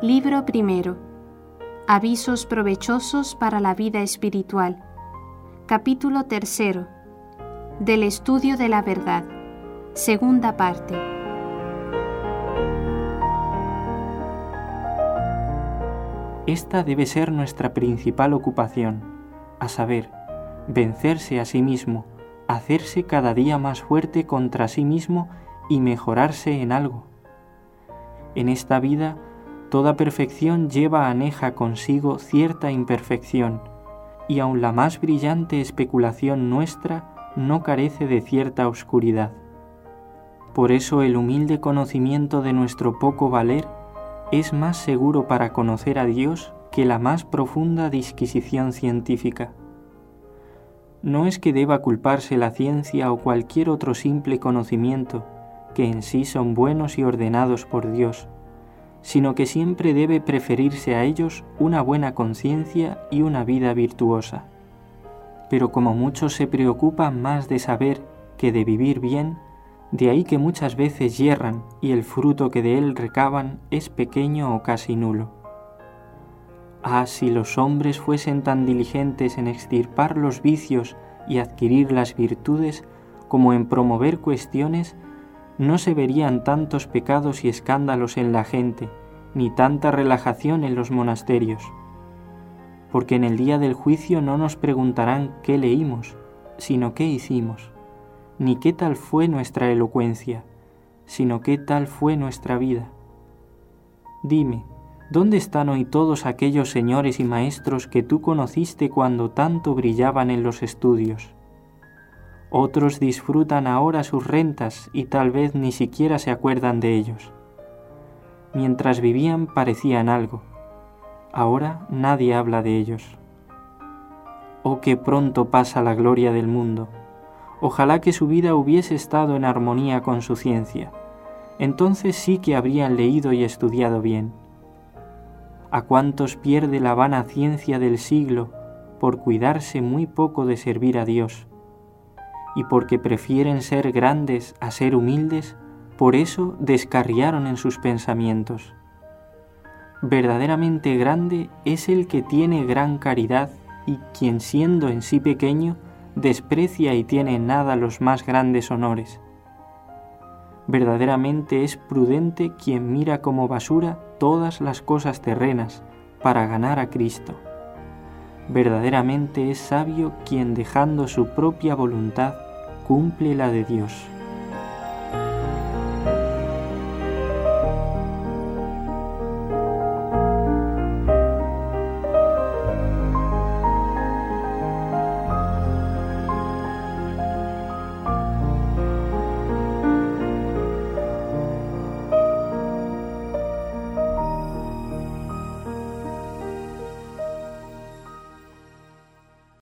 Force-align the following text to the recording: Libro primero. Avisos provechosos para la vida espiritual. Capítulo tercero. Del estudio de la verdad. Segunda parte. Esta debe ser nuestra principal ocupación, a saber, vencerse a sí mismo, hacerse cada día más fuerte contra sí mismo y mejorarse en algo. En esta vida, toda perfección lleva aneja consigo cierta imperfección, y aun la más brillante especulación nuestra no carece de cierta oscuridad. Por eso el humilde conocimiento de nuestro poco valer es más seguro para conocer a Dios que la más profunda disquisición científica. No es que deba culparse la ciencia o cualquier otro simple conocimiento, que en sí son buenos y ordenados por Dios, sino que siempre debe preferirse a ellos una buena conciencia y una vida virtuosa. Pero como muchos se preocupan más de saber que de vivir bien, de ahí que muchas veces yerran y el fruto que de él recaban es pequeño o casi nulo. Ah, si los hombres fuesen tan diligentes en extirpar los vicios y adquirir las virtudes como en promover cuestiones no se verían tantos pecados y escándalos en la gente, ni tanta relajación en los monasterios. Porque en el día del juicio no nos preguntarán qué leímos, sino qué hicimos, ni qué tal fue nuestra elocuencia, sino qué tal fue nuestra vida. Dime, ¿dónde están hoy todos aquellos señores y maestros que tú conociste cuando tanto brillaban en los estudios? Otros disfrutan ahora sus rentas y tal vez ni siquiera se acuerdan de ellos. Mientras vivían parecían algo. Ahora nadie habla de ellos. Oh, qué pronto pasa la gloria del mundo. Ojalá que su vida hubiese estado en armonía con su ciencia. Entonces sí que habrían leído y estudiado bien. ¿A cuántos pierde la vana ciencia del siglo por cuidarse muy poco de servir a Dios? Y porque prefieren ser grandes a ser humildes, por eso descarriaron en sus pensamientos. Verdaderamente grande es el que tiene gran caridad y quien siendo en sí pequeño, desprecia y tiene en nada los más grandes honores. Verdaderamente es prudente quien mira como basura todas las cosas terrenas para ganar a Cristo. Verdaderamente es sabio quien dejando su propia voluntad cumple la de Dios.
Libro 0.00 0.46
primero. 0.46 0.96
Avisos 1.88 2.46
provechosos 2.46 3.34
para 3.34 3.58
la 3.58 3.74
vida 3.74 4.00
espiritual. 4.00 4.80
Capítulo 5.66 6.22
tercero. 6.26 6.86
Del 7.80 8.04
estudio 8.04 8.56
de 8.56 8.68
la 8.68 8.80
verdad. 8.80 9.24
Segunda 9.94 10.56
parte. 10.56 10.94
Esta 16.46 16.84
debe 16.84 17.04
ser 17.04 17.32
nuestra 17.32 17.74
principal 17.74 18.34
ocupación, 18.34 19.02
a 19.58 19.66
saber, 19.66 20.12
vencerse 20.68 21.40
a 21.40 21.44
sí 21.44 21.60
mismo, 21.60 22.06
hacerse 22.46 23.02
cada 23.02 23.34
día 23.34 23.58
más 23.58 23.82
fuerte 23.82 24.26
contra 24.26 24.68
sí 24.68 24.84
mismo 24.84 25.28
y 25.68 25.80
mejorarse 25.80 26.62
en 26.62 26.70
algo. 26.70 27.08
En 28.36 28.48
esta 28.48 28.78
vida, 28.78 29.16
toda 29.70 29.96
perfección 29.96 30.70
lleva 30.70 31.08
aneja 31.08 31.54
consigo 31.54 32.18
cierta 32.18 32.70
imperfección, 32.70 33.60
y 34.28 34.40
aun 34.40 34.60
la 34.60 34.72
más 34.72 35.00
brillante 35.00 35.60
especulación 35.60 36.50
nuestra 36.50 37.32
no 37.36 37.62
carece 37.62 38.06
de 38.06 38.20
cierta 38.20 38.68
oscuridad. 38.68 39.32
Por 40.54 40.72
eso 40.72 41.02
el 41.02 41.16
humilde 41.16 41.60
conocimiento 41.60 42.42
de 42.42 42.52
nuestro 42.52 42.98
poco 42.98 43.30
valer 43.30 43.66
es 44.32 44.52
más 44.52 44.76
seguro 44.76 45.26
para 45.26 45.52
conocer 45.52 45.98
a 45.98 46.04
Dios 46.04 46.52
que 46.70 46.84
la 46.84 46.98
más 46.98 47.24
profunda 47.24 47.90
disquisición 47.90 48.72
científica. 48.72 49.52
No 51.02 51.26
es 51.26 51.38
que 51.38 51.52
deba 51.52 51.80
culparse 51.80 52.36
la 52.36 52.50
ciencia 52.50 53.12
o 53.12 53.18
cualquier 53.18 53.70
otro 53.70 53.94
simple 53.94 54.40
conocimiento, 54.40 55.24
que 55.74 55.86
en 55.86 56.02
sí 56.02 56.24
son 56.24 56.54
buenos 56.54 56.98
y 56.98 57.04
ordenados 57.04 57.64
por 57.64 57.92
Dios, 57.92 58.28
sino 59.02 59.34
que 59.34 59.46
siempre 59.46 59.94
debe 59.94 60.20
preferirse 60.20 60.94
a 60.94 61.04
ellos 61.04 61.44
una 61.58 61.82
buena 61.82 62.14
conciencia 62.14 63.00
y 63.10 63.22
una 63.22 63.44
vida 63.44 63.72
virtuosa. 63.74 64.44
Pero 65.50 65.72
como 65.72 65.94
muchos 65.94 66.34
se 66.34 66.46
preocupan 66.46 67.22
más 67.22 67.48
de 67.48 67.58
saber 67.58 68.02
que 68.36 68.52
de 68.52 68.64
vivir 68.64 69.00
bien, 69.00 69.38
de 69.90 70.10
ahí 70.10 70.24
que 70.24 70.36
muchas 70.36 70.76
veces 70.76 71.16
yerran 71.16 71.62
y 71.80 71.92
el 71.92 72.04
fruto 72.04 72.50
que 72.50 72.62
de 72.62 72.76
él 72.76 72.94
recaban 72.94 73.58
es 73.70 73.88
pequeño 73.88 74.54
o 74.54 74.62
casi 74.62 74.96
nulo. 74.96 75.30
Ah, 76.82 77.06
si 77.06 77.30
los 77.30 77.58
hombres 77.58 77.98
fuesen 77.98 78.42
tan 78.42 78.66
diligentes 78.66 79.38
en 79.38 79.48
extirpar 79.48 80.16
los 80.16 80.42
vicios 80.42 80.96
y 81.26 81.38
adquirir 81.38 81.90
las 81.90 82.14
virtudes 82.14 82.84
como 83.28 83.52
en 83.52 83.66
promover 83.66 84.18
cuestiones 84.18 84.96
no 85.58 85.76
se 85.78 85.92
verían 85.92 86.44
tantos 86.44 86.86
pecados 86.86 87.44
y 87.44 87.48
escándalos 87.48 88.16
en 88.16 88.32
la 88.32 88.44
gente, 88.44 88.88
ni 89.34 89.50
tanta 89.50 89.90
relajación 89.90 90.64
en 90.64 90.74
los 90.74 90.90
monasterios. 90.90 91.62
Porque 92.92 93.16
en 93.16 93.24
el 93.24 93.36
día 93.36 93.58
del 93.58 93.74
juicio 93.74 94.22
no 94.22 94.38
nos 94.38 94.56
preguntarán 94.56 95.34
qué 95.42 95.58
leímos, 95.58 96.16
sino 96.58 96.94
qué 96.94 97.04
hicimos, 97.04 97.70
ni 98.38 98.56
qué 98.56 98.72
tal 98.72 98.96
fue 98.96 99.28
nuestra 99.28 99.70
elocuencia, 99.70 100.44
sino 101.06 101.40
qué 101.40 101.58
tal 101.58 101.86
fue 101.88 102.16
nuestra 102.16 102.56
vida. 102.56 102.88
Dime, 104.22 104.64
¿dónde 105.10 105.36
están 105.36 105.68
hoy 105.68 105.84
todos 105.84 106.24
aquellos 106.24 106.70
señores 106.70 107.18
y 107.18 107.24
maestros 107.24 107.88
que 107.88 108.02
tú 108.02 108.20
conociste 108.20 108.90
cuando 108.90 109.30
tanto 109.30 109.74
brillaban 109.74 110.30
en 110.30 110.42
los 110.42 110.62
estudios? 110.62 111.34
Otros 112.50 112.98
disfrutan 112.98 113.66
ahora 113.66 114.04
sus 114.04 114.26
rentas 114.26 114.88
y 114.94 115.04
tal 115.04 115.30
vez 115.30 115.54
ni 115.54 115.70
siquiera 115.70 116.18
se 116.18 116.30
acuerdan 116.30 116.80
de 116.80 116.94
ellos. 116.94 117.32
Mientras 118.54 119.00
vivían 119.00 119.46
parecían 119.46 120.08
algo. 120.08 120.40
Ahora 121.32 121.86
nadie 121.90 122.34
habla 122.34 122.62
de 122.62 122.78
ellos. 122.78 123.18
Oh, 124.62 124.80
qué 124.80 124.96
pronto 124.96 125.50
pasa 125.50 125.82
la 125.82 125.94
gloria 125.94 126.32
del 126.32 126.46
mundo. 126.46 126.88
Ojalá 127.60 128.00
que 128.00 128.12
su 128.12 128.26
vida 128.26 128.54
hubiese 128.54 128.94
estado 128.94 129.36
en 129.36 129.44
armonía 129.44 130.00
con 130.00 130.22
su 130.22 130.34
ciencia. 130.34 130.90
Entonces 131.58 132.16
sí 132.16 132.38
que 132.38 132.56
habrían 132.56 132.96
leído 132.96 133.32
y 133.32 133.44
estudiado 133.44 134.00
bien. 134.00 134.32
¿A 135.70 135.82
cuántos 135.82 136.36
pierde 136.36 136.80
la 136.80 136.94
vana 136.94 137.24
ciencia 137.24 137.78
del 137.78 137.98
siglo 137.98 138.50
por 139.00 139.18
cuidarse 139.18 139.82
muy 139.82 140.06
poco 140.06 140.46
de 140.46 140.56
servir 140.56 140.98
a 140.98 141.04
Dios? 141.04 141.46
Y 142.58 142.64
porque 142.64 142.98
prefieren 142.98 143.62
ser 143.62 143.92
grandes 143.92 144.56
a 144.58 144.72
ser 144.72 144.96
humildes, 144.96 145.54
por 145.96 146.16
eso 146.16 146.56
descarriaron 146.58 147.46
en 147.46 147.56
sus 147.56 147.78
pensamientos. 147.78 148.74
Verdaderamente 150.02 150.96
grande 150.96 151.50
es 151.64 151.88
el 151.88 152.08
que 152.08 152.20
tiene 152.20 152.64
gran 152.64 152.98
caridad 152.98 153.50
y 153.86 153.98
quien 154.18 154.40
siendo 154.40 154.88
en 154.88 155.02
sí 155.02 155.20
pequeño, 155.20 155.76
desprecia 156.16 156.94
y 156.94 157.04
tiene 157.04 157.36
en 157.36 157.46
nada 157.46 157.76
los 157.76 158.00
más 158.00 158.26
grandes 158.26 158.72
honores. 158.72 159.20
Verdaderamente 160.66 161.62
es 161.62 161.76
prudente 161.76 162.50
quien 162.56 162.90
mira 162.90 163.22
como 163.22 163.46
basura 163.46 164.00
todas 164.18 164.60
las 164.60 164.82
cosas 164.82 165.22
terrenas 165.22 165.84
para 166.24 166.48
ganar 166.48 166.80
a 166.80 166.90
Cristo. 166.90 167.34
Verdaderamente 168.48 169.48
es 169.52 169.58
sabio 169.58 170.12
quien 170.26 170.54
dejando 170.54 171.06
su 171.06 171.28
propia 171.28 171.76
voluntad 171.76 172.47
cumple 172.88 173.34
la 173.34 173.50
de 173.50 173.64
Dios. 173.64 173.92